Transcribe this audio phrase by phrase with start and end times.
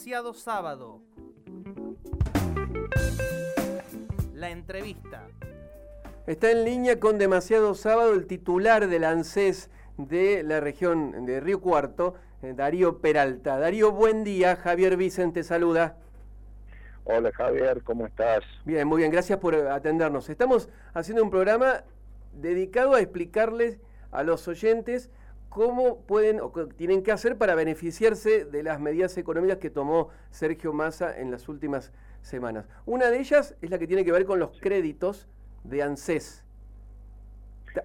[0.00, 1.02] Demasiado Sábado.
[4.32, 5.28] La entrevista.
[6.26, 9.68] Está en línea con Demasiado Sábado el titular del ANSES
[9.98, 13.58] de la región de Río Cuarto, eh, Darío Peralta.
[13.58, 14.56] Darío, buen día.
[14.56, 15.98] Javier Vicente saluda.
[17.04, 18.42] Hola Javier, ¿cómo estás?
[18.64, 20.30] Bien, muy bien, gracias por atendernos.
[20.30, 21.84] Estamos haciendo un programa
[22.32, 23.78] dedicado a explicarles
[24.12, 25.10] a los oyentes
[25.50, 30.72] cómo pueden o tienen que hacer para beneficiarse de las medidas económicas que tomó Sergio
[30.72, 32.66] Massa en las últimas semanas.
[32.86, 35.28] Una de ellas es la que tiene que ver con los créditos
[35.64, 36.44] de ANSES.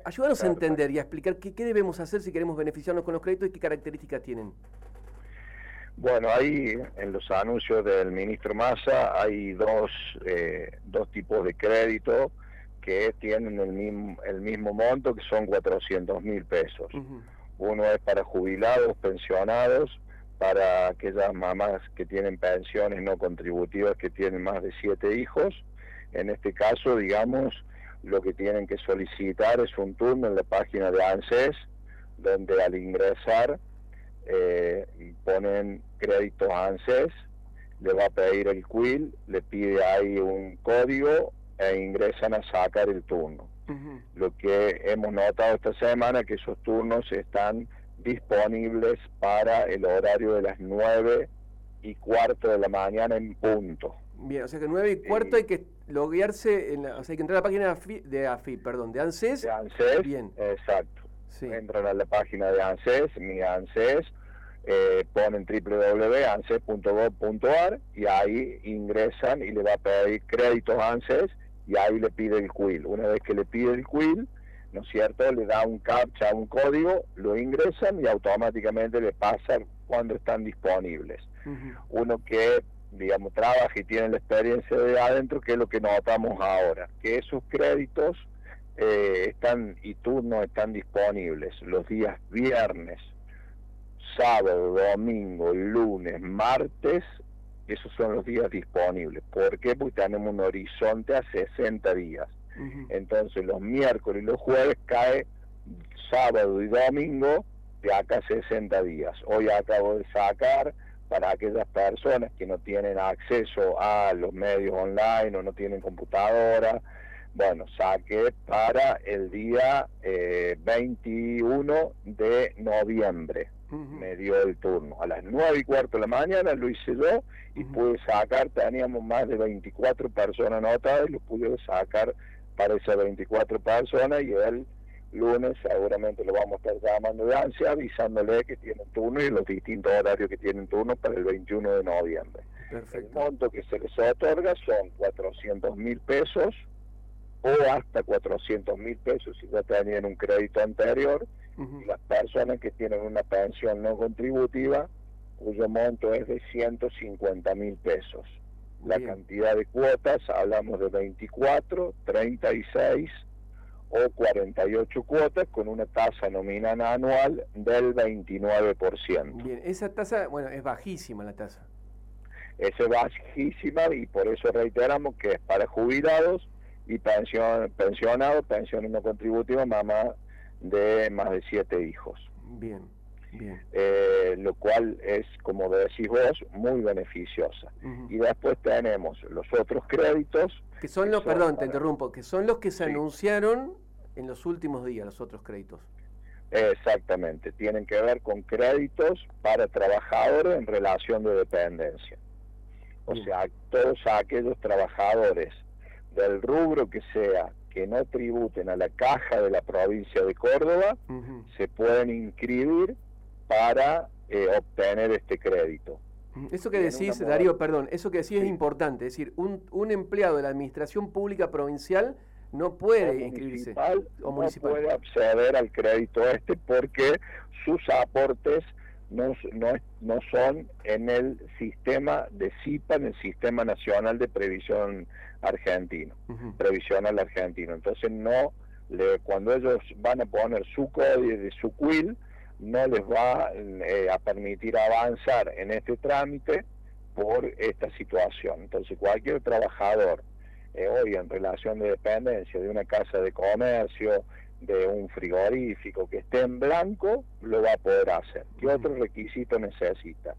[0.03, 3.49] Ayúdanos a entender y a explicar qué, debemos hacer si queremos beneficiarnos con los créditos
[3.49, 4.53] y qué características tienen.
[5.97, 9.89] Bueno, ahí en los anuncios del ministro Massa hay dos,
[10.25, 12.31] eh, dos tipos de crédito
[12.81, 16.91] que tienen el mismo, el mismo monto, que son 400 mil pesos.
[17.57, 19.99] Uno es para jubilados, pensionados,
[20.37, 25.53] para aquellas mamás que tienen pensiones no contributivas que tienen más de siete hijos.
[26.11, 27.53] En este caso, digamos,
[28.03, 31.55] lo que tienen que solicitar es un turno en la página de ANSES,
[32.17, 33.59] donde al ingresar
[34.25, 34.85] eh,
[35.23, 37.11] ponen créditos ANSES,
[37.81, 42.89] le va a pedir el quill, le pide ahí un código e ingresan a sacar
[42.89, 43.47] el turno.
[44.15, 47.67] Lo que hemos notado esta semana es que esos turnos están
[47.97, 51.27] disponibles para el horario de las 9
[51.81, 53.95] y cuarto de la mañana en punto.
[54.17, 57.23] Bien, o sea que 9 y cuarto hay que loguearse, en o sea, hay que
[57.23, 59.41] entrar a la página de AFI, perdón, de ANSES.
[59.41, 60.31] De ANSES, Bien.
[60.37, 61.01] exacto.
[61.41, 64.05] Entran a la página de ANSES, mi ANSES,
[64.63, 71.29] eh, ponen www.anses.gov.ar y ahí ingresan y le va a pedir créditos ANSES
[71.67, 72.85] y ahí le pide el quill.
[72.85, 74.27] Una vez que le pide el quill,
[74.73, 75.31] ¿no es cierto?
[75.31, 81.21] Le da un captcha, un código, lo ingresan y automáticamente le pasan cuando están disponibles.
[81.89, 86.39] Uno que, digamos, trabaja y tiene la experiencia de adentro, que es lo que notamos
[86.41, 88.17] ahora, que esos créditos
[88.77, 92.99] eh, están y turnos están disponibles los días viernes,
[94.17, 97.03] sábado, domingo, lunes, martes
[97.67, 99.23] esos son los días disponibles.
[99.31, 99.75] ¿Por qué?
[99.75, 102.27] Porque tenemos un horizonte a 60 días.
[102.87, 105.25] Entonces los miércoles y los jueves cae
[106.09, 107.43] sábado y domingo
[107.81, 109.13] de acá 60 días.
[109.25, 110.73] Hoy acabo de sacar
[111.09, 116.81] para aquellas personas que no tienen acceso a los medios online o no tienen computadora,
[117.33, 119.87] bueno, saqué para el día
[120.63, 125.01] 21 eh, de noviembre me dio el turno.
[125.01, 127.23] A las nueve y cuarto de la mañana lo hice yo
[127.55, 132.13] y pude sacar, teníamos más de 24 personas anotadas y lo pude sacar
[132.55, 134.65] para esas 24 personas y el
[135.11, 139.45] lunes seguramente lo vamos a estar llamando de ansia avisándole que tienen turno y los
[139.45, 142.43] distintos horarios que tienen turno para el 21 de noviembre.
[142.93, 146.53] El monto que se les otorga son 400 mil pesos
[147.41, 151.25] o hasta 400 mil pesos si ya tenían un crédito anterior
[151.57, 154.89] y las personas que tienen una pensión no contributiva
[155.37, 158.25] cuyo monto es de 150 mil pesos.
[158.85, 163.09] La cantidad de cuotas, hablamos de 24, 36
[163.89, 169.43] o 48 cuotas con una tasa nominal anual del 29%.
[169.43, 171.65] Bien, esa tasa, bueno, es bajísima la tasa.
[172.57, 176.47] Es bajísima y por eso reiteramos que es para jubilados
[176.87, 180.15] y pension, pensionados, pensiones no contributivas, mamá
[180.69, 182.19] de más de siete hijos.
[182.43, 182.81] Bien,
[183.31, 183.61] bien.
[183.71, 187.71] Eh, lo cual es, como decís vos, muy beneficiosa.
[188.09, 190.63] Y después tenemos los otros créditos.
[190.79, 193.73] Que son los, perdón, te interrumpo, que son los que se anunciaron
[194.15, 195.79] en los últimos días, los otros créditos.
[196.51, 202.17] Exactamente, tienen que ver con créditos para trabajadores en relación de dependencia.
[203.05, 205.53] O sea, todos aquellos trabajadores
[206.15, 210.95] del rubro que sea que no tributen a la caja de la provincia de Córdoba
[211.57, 212.95] se pueden inscribir
[213.49, 215.99] para eh, obtener este crédito.
[216.51, 220.37] Eso que decís, Darío, perdón, eso que decís es importante, es decir, un, un, empleado
[220.37, 222.15] de la administración pública provincial
[222.53, 223.75] no puede inscribirse
[224.21, 224.71] o municipal.
[224.71, 227.19] No puede acceder al crédito este porque
[227.65, 228.63] sus aportes
[229.09, 235.07] no, no, no son en el sistema de CIPA, en el Sistema Nacional de Previsión
[235.41, 236.15] Argentino,
[236.57, 237.73] Previsional Argentino.
[237.73, 238.53] Entonces no,
[238.89, 242.17] le, cuando ellos van a poner su código de su quill,
[242.59, 246.63] no les va eh, a permitir avanzar en este trámite
[247.13, 248.61] por esta situación.
[248.61, 250.23] Entonces cualquier trabajador
[250.73, 254.23] eh, hoy en relación de dependencia de una casa de comercio,
[254.61, 258.45] de un frigorífico que esté en blanco, lo va a poder hacer.
[258.59, 260.35] ¿Qué otro requisito necesita?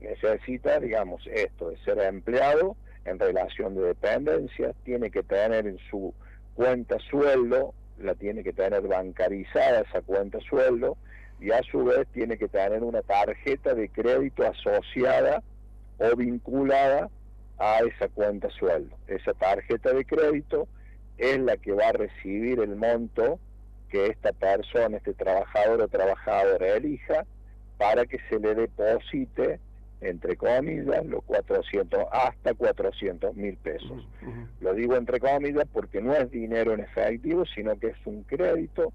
[0.00, 6.14] necesita, digamos, esto de ser empleado en relación de dependencia, tiene que tener en su
[6.54, 10.96] cuenta sueldo, la tiene que tener bancarizada esa cuenta sueldo,
[11.40, 15.42] y a su vez tiene que tener una tarjeta de crédito asociada
[15.98, 17.08] o vinculada
[17.58, 18.96] a esa cuenta sueldo.
[19.06, 20.68] Esa tarjeta de crédito
[21.16, 23.38] es la que va a recibir el monto
[23.90, 27.26] que esta persona, este trabajador o trabajadora elija
[27.76, 29.58] para que se le deposite,
[30.00, 34.06] entre comillas, los 400, hasta 400 mil pesos.
[34.60, 38.92] Lo digo entre comillas porque no es dinero en efectivo, sino que es un crédito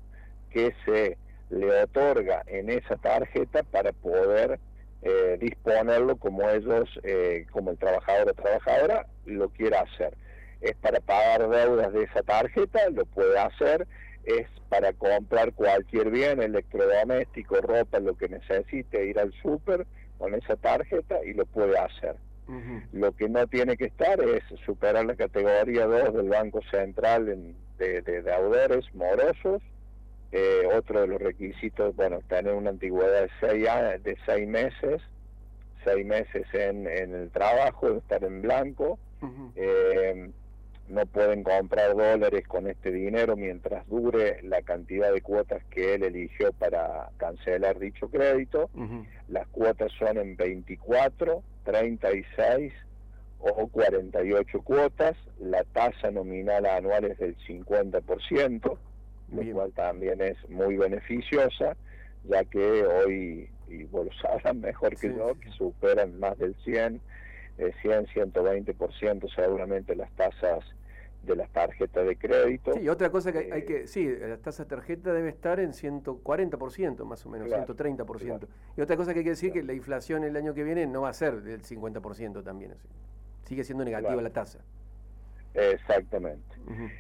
[0.50, 1.18] que se
[1.50, 4.60] le otorga en esa tarjeta para poder
[5.02, 10.16] eh, disponerlo como ellos, eh, como el trabajador o trabajadora lo quiera hacer.
[10.62, 13.88] Es para pagar deudas de esa tarjeta, lo puede hacer,
[14.26, 19.86] es para comprar cualquier bien, electrodoméstico, ropa, lo que necesite, ir al súper
[20.18, 22.16] con esa tarjeta y lo puede hacer.
[22.94, 27.26] Lo que no tiene que estar es superar la categoría 2 del Banco Central
[27.78, 29.64] de, de deudores morosos,
[30.32, 35.02] eh, otro de los requisitos, bueno, tener una antigüedad de seis, años, de seis meses,
[35.84, 39.00] seis meses en, el trabajo, estar en blanco.
[39.56, 40.30] Eh,
[40.88, 46.04] no pueden comprar dólares con este dinero mientras dure la cantidad de cuotas que él
[46.04, 48.70] eligió para cancelar dicho crédito.
[49.28, 52.74] Las cuotas son en 24, 36
[53.40, 55.18] o 48 cuotas.
[55.40, 58.78] La tasa nominal anual es del 50%
[59.32, 61.76] lo cual también es muy beneficiosa,
[62.26, 67.02] ya que hoy, y vos lo sabrán mejor que yo, que superan más del 100,
[67.58, 70.64] eh, 100, 120% seguramente las tasas
[71.26, 72.74] de las tarjetas de crédito.
[72.74, 75.72] Sí, y otra cosa que hay, que, sí, la tasa de tarjeta debe estar en
[75.72, 78.48] 140% más o menos, 130%.
[78.78, 81.02] Y otra cosa que hay que decir que la inflación el año que viene no
[81.02, 82.76] va a ser del 50% también,
[83.46, 84.60] sigue siendo negativa la tasa.
[85.56, 86.56] Exactamente.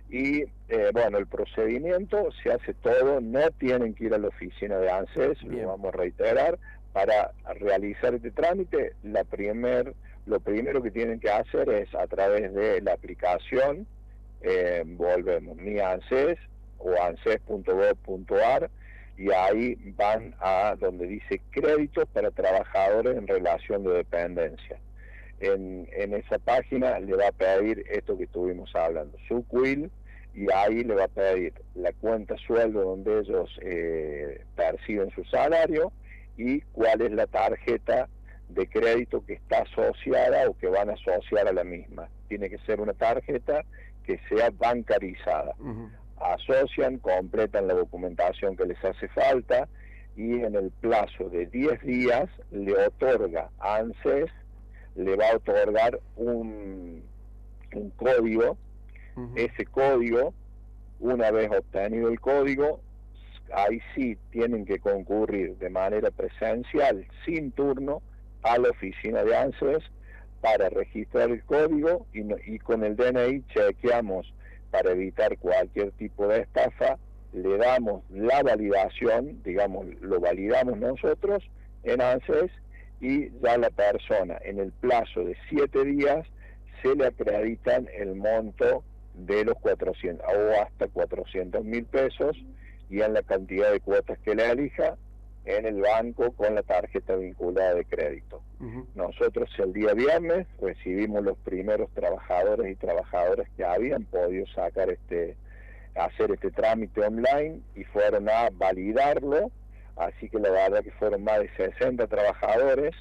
[0.09, 4.77] Y eh, bueno, el procedimiento se hace todo, no tienen que ir a la oficina
[4.77, 6.57] de ANSES, lo vamos a reiterar,
[6.95, 9.93] para realizar este trámite, la primer,
[10.25, 13.85] lo primero que tienen que hacer es a través de la aplicación,
[14.39, 16.39] eh, volvemos, mi ANSES
[16.77, 18.69] o anses.gov.ar
[19.17, 24.79] y ahí van a donde dice créditos para trabajadores en relación de dependencia.
[25.41, 29.91] En, esa página le va a pedir esto que estuvimos hablando, su quill,
[30.33, 35.91] y ahí le va a pedir la cuenta sueldo donde ellos eh, perciben su salario
[36.37, 38.07] y cuál es la tarjeta
[38.49, 42.07] de crédito que está asociada o que van a asociar a la misma.
[42.27, 43.63] Tiene que ser una tarjeta
[44.03, 45.55] que sea bancarizada.
[46.17, 49.67] Asocian, completan la documentación que les hace falta
[50.15, 54.31] y en el plazo de 10 días le otorga a ANSES
[54.95, 57.03] le va a otorgar un,
[57.73, 58.57] un código.
[59.35, 60.33] Ese código,
[60.99, 62.81] una vez obtenido el código,
[63.53, 68.01] ahí sí tienen que concurrir de manera presencial, sin turno,
[68.43, 69.83] a la oficina de ANSES
[70.41, 74.31] para registrar el código y, y con el DNI chequeamos
[74.69, 76.97] para evitar cualquier tipo de estafa,
[77.33, 81.43] le damos la validación, digamos, lo validamos nosotros
[81.83, 82.51] en ANSES
[83.01, 86.25] y ya la persona en el plazo de siete días
[86.81, 88.83] se le acreditan el monto
[89.15, 92.37] de los 400 o hasta 400 mil pesos
[92.89, 94.97] y en la cantidad de cuotas que le elija
[95.45, 98.41] en el banco con la tarjeta vinculada de crédito.
[98.95, 105.35] Nosotros el día viernes recibimos los primeros trabajadores y trabajadoras que habían podido sacar este
[105.95, 109.51] hacer este trámite online y fueron a validarlo.
[109.95, 112.93] Así que la verdad que fueron más de 60 trabajadores,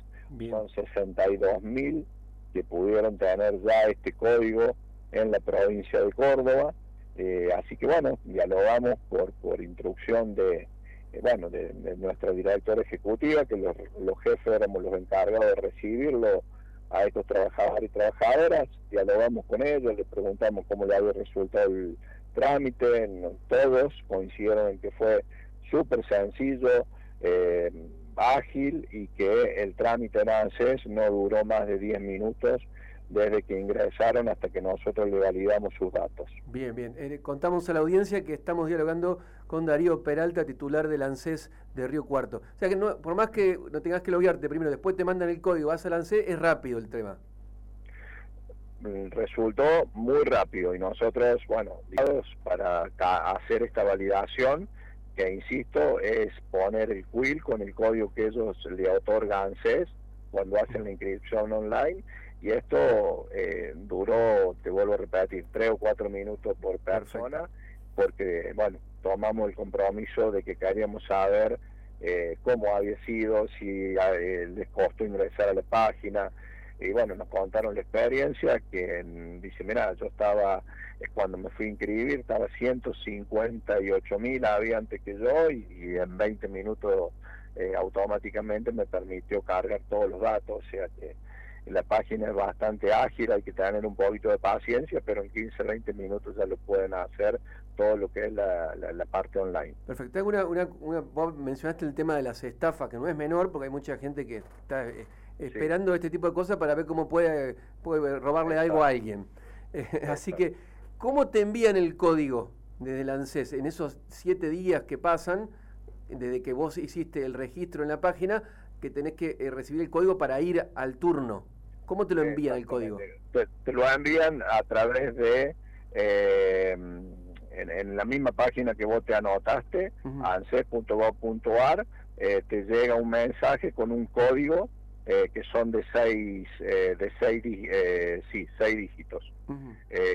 [0.50, 2.06] son 62 mil
[2.52, 4.76] que pudieron tener ya este código
[5.10, 6.72] en la provincia de Córdoba,
[7.16, 10.68] eh, así que bueno, dialogamos por, por instrucción de,
[11.12, 13.76] eh, bueno, de, nuestra directora ejecutiva, que los,
[14.22, 16.42] jefes éramos los encargados de recibirlo
[16.90, 21.96] a estos trabajadores y trabajadoras, dialogamos con ellos, les preguntamos cómo le había resultado el
[22.34, 23.08] trámite,
[23.48, 25.24] todos coincidieron en que fue
[25.70, 26.84] súper sencillo,
[27.20, 27.70] eh,
[28.16, 32.62] ágil y que el trámite en ANSES no duró más de 10 minutos
[33.08, 36.28] desde que ingresaron hasta que nosotros le validamos sus datos.
[36.46, 36.94] Bien, bien.
[36.96, 41.86] Eh, contamos a la audiencia que estamos dialogando con Darío Peralta, titular del ANSES de
[41.86, 42.38] Río Cuarto.
[42.38, 45.28] O sea que no, por más que no tengas que loguearte primero, después te mandan
[45.28, 47.18] el código, vas al ANSES, es rápido el tema.
[48.80, 51.72] Mm, resultó muy rápido y nosotros, bueno,
[52.42, 52.82] para
[53.30, 54.68] hacer esta validación,
[55.14, 59.88] que insisto, es poner el quill con el código que ellos le otorgan ANSES
[60.30, 62.02] cuando hacen la inscripción online
[62.44, 67.48] y esto eh, duró, te vuelvo a repetir, tres o cuatro minutos por persona,
[67.94, 71.58] porque, bueno, tomamos el compromiso de que queríamos saber
[72.02, 76.30] eh, cómo había sido, si eh, les costó ingresar a la página,
[76.78, 79.02] y bueno, nos contaron la experiencia, que
[79.40, 80.62] dice, mira, yo estaba,
[81.00, 85.96] es cuando me fui a inscribir, estaba 158 mil, había antes que yo, y, y
[85.96, 87.10] en 20 minutos
[87.78, 91.14] automáticamente me permitió cargar todos los datos, o sea que
[91.66, 95.62] la página es bastante ágil, hay que tener un poquito de paciencia, pero en 15,
[95.62, 97.40] 20 minutos ya lo pueden hacer
[97.76, 99.74] todo lo que es la, la, parte online.
[99.86, 100.24] Perfecto.
[100.24, 103.70] Una, una, vos mencionaste el tema de las estafas, que no es menor, porque hay
[103.70, 105.06] mucha gente que está eh,
[105.38, 109.26] esperando este tipo de cosas para ver cómo puede, puede robarle algo a alguien.
[110.08, 110.54] así que,
[110.98, 115.48] ¿cómo te envían el código desde el ANSES en esos siete días que pasan,
[116.08, 118.42] desde que vos hiciste el registro en la página,
[118.80, 121.44] que tenés que eh, recibir el código para ir al turno?
[121.86, 122.98] ¿Cómo te lo envían el código?
[123.32, 125.56] Te, lo envían a través de,
[125.92, 126.76] eh,
[127.50, 131.86] en, la misma página que vos te anotaste, anses.gov.ar,
[132.16, 134.70] eh, te llega un mensaje con un código
[135.06, 137.42] eh, que son de seis, de seis,
[138.32, 139.32] sí, seis dígitos.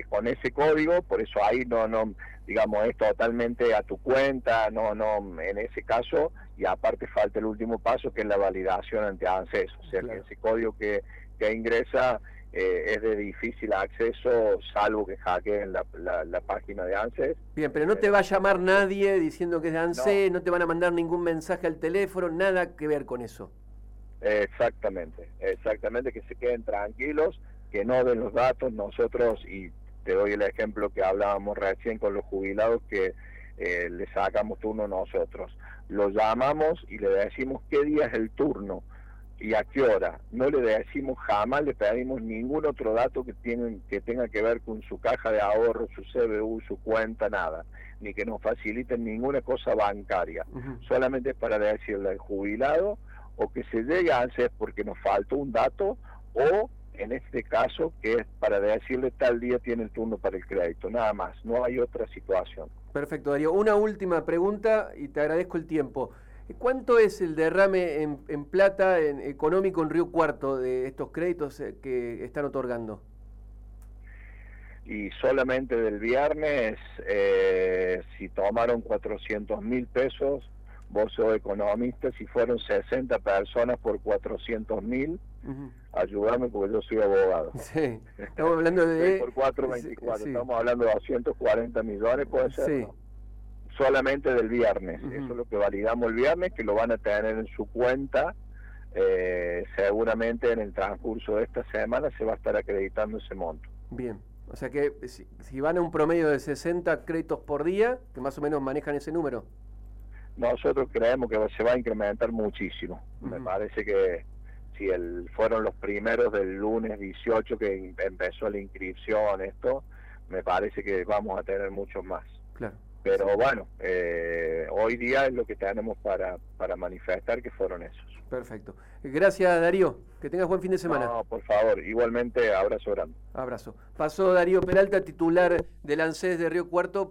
[0.09, 2.13] con ese código, por eso ahí no, no,
[2.47, 7.45] digamos, es totalmente a tu cuenta, no, no, en ese caso, y aparte falta el
[7.45, 11.03] último paso que es la validación ante ANSES, o sea, que ese código que
[11.39, 12.19] que ingresa
[12.51, 15.85] eh, es de difícil acceso, salvo que hackeen la,
[16.25, 17.37] la, página de ANSES.
[17.55, 20.41] Bien, pero no te va a llamar nadie diciendo que es de ANSES, no.
[20.41, 23.51] te van a mandar ningún mensaje al teléfono, nada que ver con eso.
[24.21, 27.39] Exactamente, exactamente, que se queden tranquilos,
[27.71, 29.71] que no den los datos, nosotros, y
[30.03, 33.13] te doy el ejemplo que hablábamos recién con los jubilados, que
[33.57, 35.55] eh, le sacamos turno nosotros.
[35.87, 38.83] Los llamamos y le decimos qué día es el turno
[39.39, 40.19] y a qué hora.
[40.31, 44.61] No le decimos jamás, le pedimos ningún otro dato que, tienen, que tenga que ver
[44.61, 47.65] con su caja de ahorro, su CBU, su cuenta, nada,
[48.01, 50.45] ni que nos faciliten ninguna cosa bancaria.
[50.87, 52.97] Solamente para decirle al jubilado
[53.39, 55.97] o que se llegue a ANSES porque nos faltó un dato
[56.33, 60.45] o en este caso que es para decirle tal día tiene el turno para el
[60.45, 62.69] crédito, nada más, no hay otra situación.
[62.91, 63.53] Perfecto, Darío.
[63.53, 66.11] Una última pregunta y te agradezco el tiempo.
[66.57, 71.75] ¿Cuánto es el derrame en, plata en, económico en Río Cuarto de estos créditos eh,
[71.81, 73.01] que están otorgando?
[74.85, 76.77] Y solamente del viernes,
[77.07, 80.43] eh, si tomaron 400 mil pesos,
[80.89, 85.19] vos sos economista, si fueron 60 personas por 400 mil,
[85.93, 87.51] ayúdame porque yo soy abogado.
[87.59, 89.17] Sí, estamos hablando de...
[89.19, 92.65] por 424, estamos hablando de 240 millones, puede ser.
[92.65, 92.87] Sí
[93.79, 95.01] solamente del viernes.
[95.11, 98.35] Eso es lo que validamos el viernes, que lo van a tener en su cuenta.
[98.93, 103.69] Eh, seguramente en el transcurso de esta semana se va a estar acreditando ese monto.
[103.91, 104.19] Bien,
[104.49, 108.37] o sea que si, van a un promedio de 60 créditos por día, que más
[108.37, 109.45] o menos manejan ese número.
[110.39, 113.03] Nosotros creemos que se va a incrementar muchísimo.
[113.19, 114.25] Me parece que
[114.77, 119.83] si el, fueron los primeros del lunes 18 que empezó la inscripción, esto,
[120.29, 122.23] me parece que vamos a tener muchos más.
[122.53, 122.75] Claro.
[123.03, 128.05] Pero bueno, eh, hoy día es lo que tenemos para, para manifestar que fueron esos.
[128.29, 128.75] Perfecto.
[129.03, 131.05] Gracias Darío, que tengas buen fin de semana.
[131.05, 133.15] No, por favor, igualmente abrazo grande.
[133.33, 133.75] Abrazo.
[133.97, 137.07] Pasó Darío Peralta, titular del ANSES de Río Cuarto.